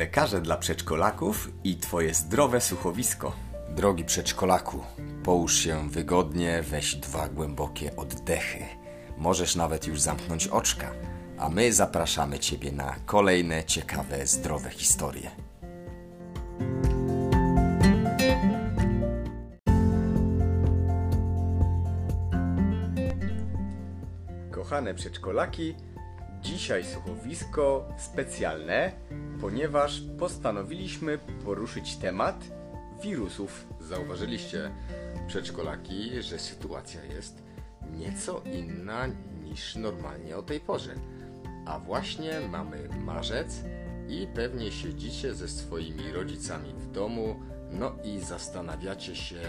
[0.00, 3.32] lekarze dla przedszkolaków i Twoje zdrowe słuchowisko.
[3.68, 4.84] Drogi przedszkolaku,
[5.24, 8.58] połóż się wygodnie, weź dwa głębokie oddechy.
[9.18, 10.92] Możesz nawet już zamknąć oczka,
[11.38, 15.30] a my zapraszamy Ciebie na kolejne ciekawe, zdrowe historie.
[24.50, 25.74] Kochane przedszkolaki,
[26.42, 28.92] dzisiaj słuchowisko specjalne,
[29.40, 32.44] ponieważ postanowiliśmy poruszyć temat
[33.02, 33.66] wirusów.
[33.80, 34.70] Zauważyliście,
[35.26, 37.42] przedszkolaki, że sytuacja jest
[37.92, 39.06] nieco inna
[39.44, 40.94] niż normalnie o tej porze.
[41.66, 43.64] A właśnie mamy marzec
[44.08, 47.36] i pewnie siedzicie ze swoimi rodzicami w domu,
[47.72, 49.40] no i zastanawiacie się,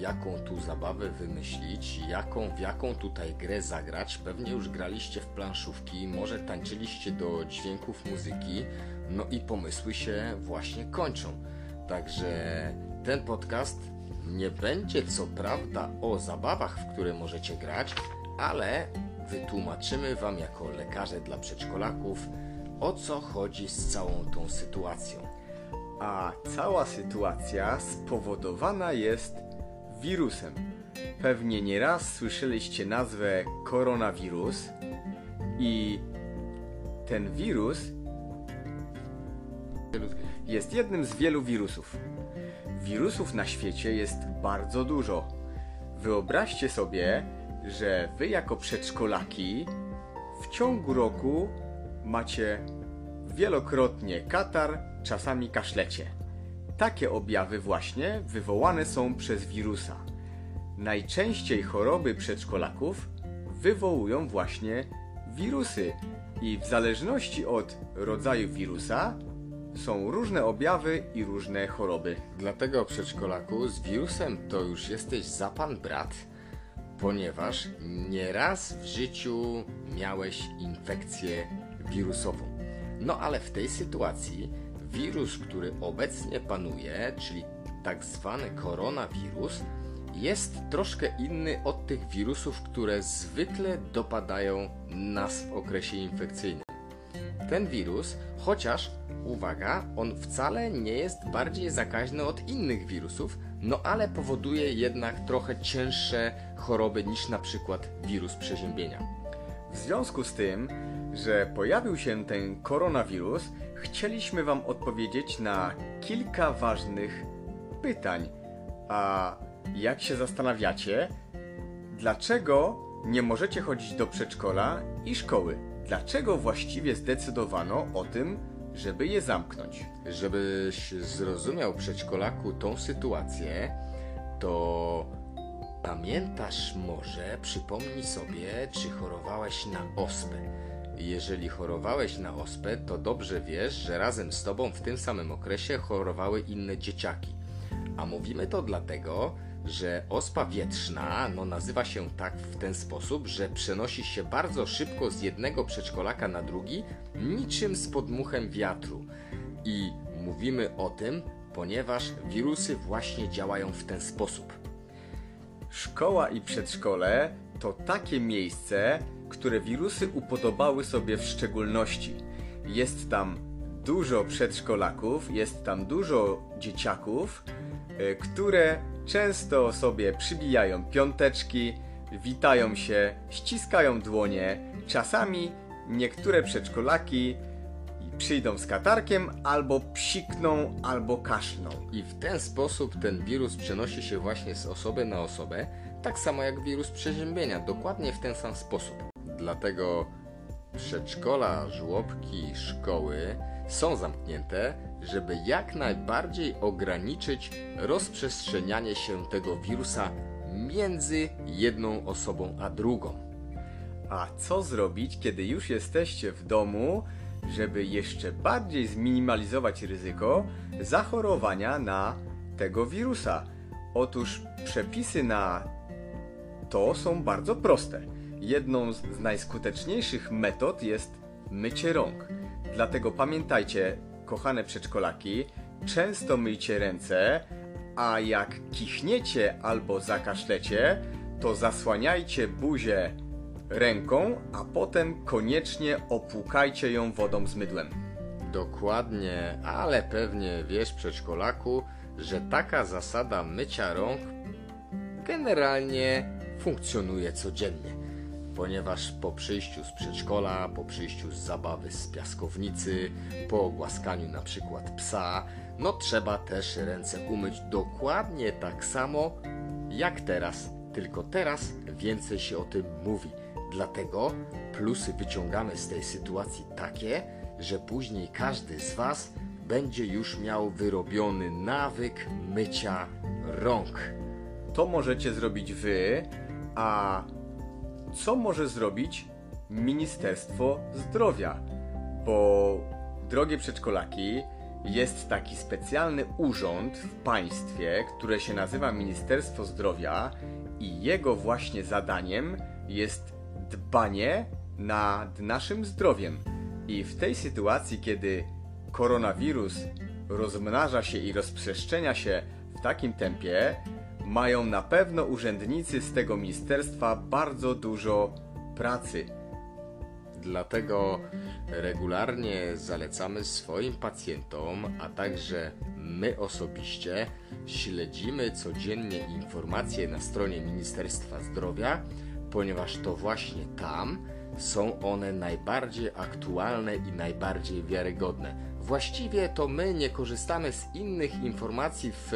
[0.00, 4.18] jaką tu zabawę wymyślić, jaką, w jaką tutaj grę zagrać.
[4.18, 8.64] Pewnie już graliście w planszówki, może tańczyliście do dźwięków muzyki,
[9.10, 11.28] no i pomysły się właśnie kończą.
[11.88, 12.72] Także
[13.04, 13.78] ten podcast
[14.26, 17.94] nie będzie co prawda o zabawach, w które możecie grać,
[18.38, 18.86] ale
[19.30, 22.28] wytłumaczymy Wam jako lekarze dla przedszkolaków,
[22.80, 25.20] o co chodzi z całą tą sytuacją.
[26.00, 29.36] A cała sytuacja spowodowana jest
[30.00, 30.54] wirusem.
[31.22, 34.68] Pewnie nieraz słyszeliście nazwę koronawirus
[35.58, 36.00] i
[37.06, 37.78] ten wirus
[40.52, 41.96] jest jednym z wielu wirusów.
[42.82, 45.28] Wirusów na świecie jest bardzo dużo.
[45.98, 47.26] Wyobraźcie sobie,
[47.66, 49.66] że wy jako przedszkolaki
[50.42, 51.48] w ciągu roku
[52.04, 52.58] macie
[53.26, 56.06] wielokrotnie katar, czasami kaszlecie.
[56.76, 59.96] Takie objawy właśnie wywołane są przez wirusa.
[60.78, 63.08] Najczęściej choroby przedszkolaków
[63.50, 64.84] wywołują właśnie
[65.34, 65.92] wirusy
[66.42, 69.14] i w zależności od rodzaju wirusa
[69.74, 72.16] są różne objawy i różne choroby.
[72.38, 76.14] Dlatego przedszkolaku z wirusem to już jesteś za pan brat,
[76.98, 77.68] ponieważ
[78.08, 79.64] nieraz w życiu
[79.94, 81.46] miałeś infekcję
[81.90, 82.58] wirusową.
[83.00, 84.50] No ale w tej sytuacji
[84.92, 87.44] wirus, który obecnie panuje, czyli
[87.84, 89.60] tak zwany koronawirus,
[90.14, 96.71] jest troszkę inny od tych wirusów, które zwykle dopadają nas w okresie infekcyjnym.
[97.52, 98.90] Ten wirus, chociaż
[99.24, 105.60] uwaga, on wcale nie jest bardziej zakaźny od innych wirusów, no ale powoduje jednak trochę
[105.60, 108.98] cięższe choroby niż na przykład wirus przeziębienia.
[109.72, 110.68] W związku z tym,
[111.12, 117.24] że pojawił się ten koronawirus, chcieliśmy Wam odpowiedzieć na kilka ważnych
[117.82, 118.28] pytań.
[118.88, 119.36] A
[119.74, 121.08] jak się zastanawiacie,
[121.98, 125.71] dlaczego nie możecie chodzić do przedszkola i szkoły?
[125.86, 128.38] Dlaczego właściwie zdecydowano o tym,
[128.74, 129.86] żeby je zamknąć?
[130.10, 133.74] Żebyś zrozumiał przedszkolaku tą sytuację,
[134.40, 135.06] to
[135.82, 140.36] pamiętasz może, przypomnij sobie, czy chorowałeś na ospę.
[140.96, 145.78] Jeżeli chorowałeś na ospę, to dobrze wiesz, że razem z tobą w tym samym okresie
[145.78, 147.34] chorowały inne dzieciaki.
[147.96, 153.48] A mówimy to dlatego, że ospa wietrzna no, nazywa się tak w ten sposób, że
[153.48, 156.84] przenosi się bardzo szybko z jednego przedszkolaka na drugi,
[157.14, 159.04] niczym z podmuchem wiatru.
[159.64, 159.90] I
[160.24, 161.22] mówimy o tym,
[161.54, 164.52] ponieważ wirusy właśnie działają w ten sposób.
[165.70, 168.98] Szkoła i przedszkole to takie miejsce,
[169.28, 172.14] które wirusy upodobały sobie w szczególności.
[172.66, 173.38] Jest tam
[173.84, 177.44] dużo przedszkolaków, jest tam dużo dzieciaków,
[178.00, 181.74] y, które często sobie przybijają piąteczki,
[182.12, 184.60] witają się, ściskają dłonie.
[184.86, 185.52] Czasami
[185.88, 187.36] niektóre przedszkolaki
[188.18, 191.70] przyjdą z katarkiem, albo psikną, albo kaszną.
[191.92, 195.66] I w ten sposób ten wirus przenosi się właśnie z osoby na osobę,
[196.02, 198.94] tak samo jak wirus przeziębienia, dokładnie w ten sam sposób.
[199.38, 200.06] Dlatego
[200.76, 203.36] przedszkola, żłobki, szkoły
[203.68, 210.10] są zamknięte, żeby jak najbardziej ograniczyć rozprzestrzenianie się tego wirusa
[210.54, 213.14] między jedną osobą a drugą.
[214.10, 217.02] A co zrobić, kiedy już jesteście w domu,
[217.50, 220.46] żeby jeszcze bardziej zminimalizować ryzyko
[220.80, 222.16] zachorowania na
[222.56, 223.44] tego wirusa?
[223.94, 225.64] Otóż przepisy na
[226.70, 228.00] to są bardzo proste.
[228.40, 231.12] Jedną z najskuteczniejszych metod jest
[231.50, 232.28] mycie rąk.
[232.74, 233.96] Dlatego pamiętajcie,
[234.32, 235.44] kochane przedszkolaki,
[235.86, 237.40] często myjcie ręce,
[237.96, 241.02] a jak kichniecie albo zakaszlecie,
[241.40, 243.14] to zasłaniajcie buzię
[243.68, 247.88] ręką, a potem koniecznie opłukajcie ją wodą z mydłem.
[248.52, 251.82] Dokładnie, ale pewnie wiesz, przedszkolaku,
[252.18, 254.20] że taka zasada mycia rąk
[255.26, 257.91] generalnie funkcjonuje codziennie.
[258.56, 263.10] Ponieważ po przyjściu z przedszkola, po przyjściu z zabawy z piaskownicy,
[263.48, 265.46] po ogłaskaniu na przykład psa,
[265.78, 269.32] no trzeba też ręce umyć dokładnie tak samo
[269.90, 270.70] jak teraz.
[270.92, 273.30] Tylko teraz więcej się o tym mówi.
[273.72, 274.32] Dlatego
[274.72, 277.22] plusy wyciągamy z tej sytuacji takie,
[277.58, 279.32] że później każdy z Was
[279.68, 283.06] będzie już miał wyrobiony nawyk mycia
[283.44, 284.00] rąk.
[284.74, 286.22] To możecie zrobić wy,
[286.74, 287.24] a
[288.14, 289.24] co może zrobić
[289.70, 291.60] Ministerstwo Zdrowia?
[292.24, 292.80] Bo,
[293.30, 294.42] drogie przedszkolaki,
[294.84, 300.30] jest taki specjalny urząd w państwie, które się nazywa Ministerstwo Zdrowia
[300.80, 302.56] i jego właśnie zadaniem
[302.88, 303.34] jest
[303.70, 304.46] dbanie
[304.78, 306.38] nad naszym zdrowiem.
[306.88, 308.44] I w tej sytuacji, kiedy
[308.92, 309.74] koronawirus
[310.28, 312.42] rozmnaża się i rozprzestrzenia się
[312.78, 313.76] w takim tempie,
[314.32, 318.34] mają na pewno urzędnicy z tego ministerstwa bardzo dużo
[318.76, 319.26] pracy.
[320.40, 321.20] Dlatego
[321.68, 327.26] regularnie zalecamy swoim pacjentom, a także my osobiście
[327.66, 332.02] śledzimy codziennie informacje na stronie Ministerstwa Zdrowia,
[332.50, 334.26] ponieważ to właśnie tam
[334.58, 338.72] są one najbardziej aktualne i najbardziej wiarygodne.
[338.80, 342.32] Właściwie to my nie korzystamy z innych informacji w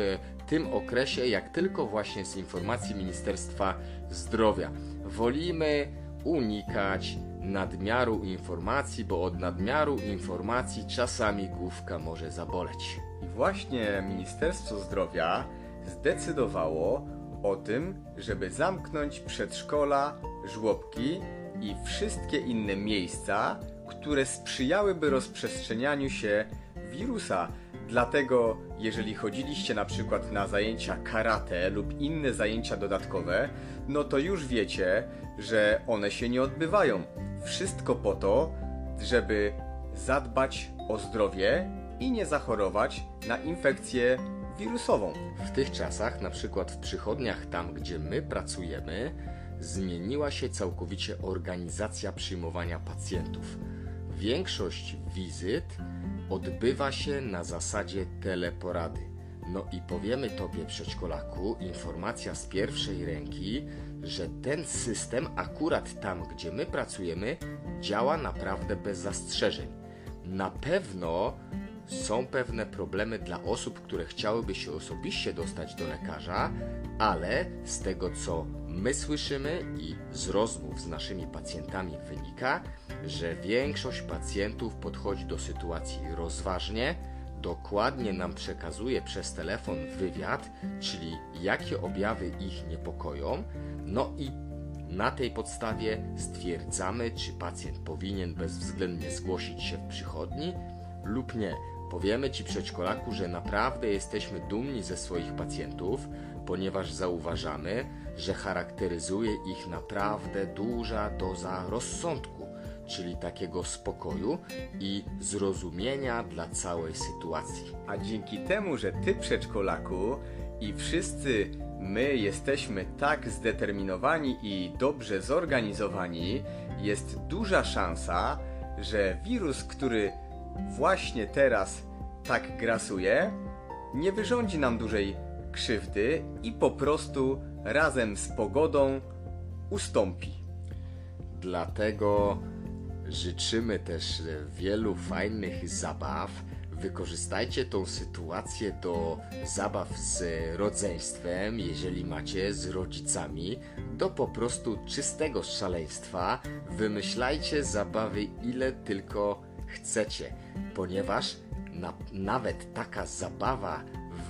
[0.47, 3.75] tym okresie, jak tylko właśnie z informacji Ministerstwa
[4.11, 4.71] Zdrowia.
[5.05, 5.89] Wolimy
[6.25, 13.01] unikać nadmiaru informacji, bo od nadmiaru informacji czasami główka może zaboleć.
[13.23, 15.45] I właśnie Ministerstwo Zdrowia
[15.87, 17.07] zdecydowało
[17.43, 20.17] o tym, żeby zamknąć przedszkola,
[20.55, 21.21] żłobki
[21.61, 26.45] i wszystkie inne miejsca, które sprzyjałyby rozprzestrzenianiu się
[26.91, 27.49] wirusa.
[27.89, 33.49] Dlatego, jeżeli chodziliście na przykład na zajęcia karate lub inne zajęcia dodatkowe,
[33.89, 37.03] no to już wiecie, że one się nie odbywają.
[37.45, 38.53] Wszystko po to,
[39.01, 39.53] żeby
[39.95, 44.19] zadbać o zdrowie i nie zachorować na infekcję
[44.59, 45.13] wirusową.
[45.47, 49.15] W tych czasach, na przykład w przychodniach tam, gdzie my pracujemy,
[49.61, 53.59] zmieniła się całkowicie organizacja przyjmowania pacjentów.
[54.17, 55.77] Większość wizyt
[56.31, 59.01] odbywa się na zasadzie teleporady.
[59.49, 63.67] No i powiemy Tobie, przedszkolaku, informacja z pierwszej ręki,
[64.03, 67.37] że ten system, akurat tam, gdzie my pracujemy,
[67.81, 69.69] działa naprawdę bez zastrzeżeń.
[70.25, 71.37] Na pewno
[71.87, 76.53] są pewne problemy dla osób, które chciałyby się osobiście dostać do lekarza,
[76.99, 82.63] ale z tego co my słyszymy i z rozmów z naszymi pacjentami wynika,
[83.07, 86.95] że większość pacjentów podchodzi do sytuacji rozważnie,
[87.43, 90.51] dokładnie nam przekazuje przez telefon wywiad,
[90.81, 93.43] czyli jakie objawy ich niepokoją,
[93.85, 94.31] no i
[94.89, 100.55] na tej podstawie stwierdzamy, czy pacjent powinien bezwzględnie zgłosić się w przychodni
[101.05, 101.55] lub nie.
[101.97, 106.09] Powiemy Ci, przedszkolaku, że naprawdę jesteśmy dumni ze swoich pacjentów,
[106.47, 112.47] ponieważ zauważamy, że charakteryzuje ich naprawdę duża doza rozsądku,
[112.87, 114.39] czyli takiego spokoju
[114.81, 117.65] i zrozumienia dla całej sytuacji.
[117.87, 120.17] A dzięki temu, że Ty, przedszkolaku,
[120.61, 121.51] i wszyscy
[121.81, 126.43] my jesteśmy tak zdeterminowani i dobrze zorganizowani,
[126.79, 128.39] jest duża szansa,
[128.79, 130.13] że wirus, który
[130.77, 131.83] właśnie teraz
[132.25, 133.33] tak grasuje,
[133.95, 135.17] nie wyrządzi nam dużej
[135.53, 139.01] krzywdy i po prostu razem z pogodą
[139.71, 140.31] ustąpi.
[141.41, 142.39] Dlatego
[143.09, 144.23] życzymy też
[144.55, 146.31] wielu fajnych zabaw.
[146.73, 150.25] Wykorzystajcie tą sytuację do zabaw z
[150.57, 153.59] rodzeństwem, jeżeli macie z rodzicami,
[153.93, 156.43] do po prostu czystego szaleństwa.
[156.71, 159.43] Wymyślajcie zabawy ile tylko
[159.77, 160.33] chcecie,
[160.75, 161.37] ponieważ
[161.73, 163.81] na, nawet taka zabawa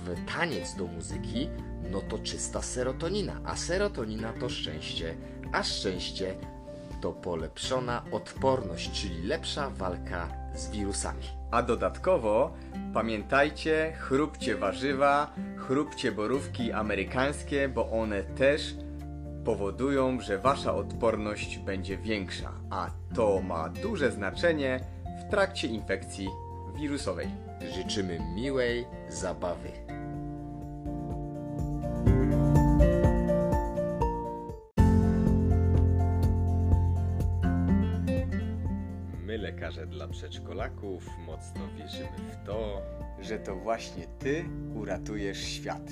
[0.05, 1.49] w taniec do muzyki,
[1.91, 5.15] no to czysta serotonina, a serotonina to szczęście,
[5.51, 6.35] a szczęście
[7.01, 11.23] to polepszona odporność, czyli lepsza walka z wirusami.
[11.51, 12.53] A dodatkowo
[12.93, 18.75] pamiętajcie, chrupcie warzywa, chrupcie borówki amerykańskie, bo one też
[19.45, 24.79] powodują, że wasza odporność będzie większa, a to ma duże znaczenie
[25.27, 26.27] w trakcie infekcji
[26.75, 27.27] wirusowej.
[27.75, 29.71] Życzymy miłej zabawy.
[39.25, 42.81] My, lekarze dla przedszkolaków, mocno wierzymy w to,
[43.21, 45.91] Że to właśnie ty uratujesz świat.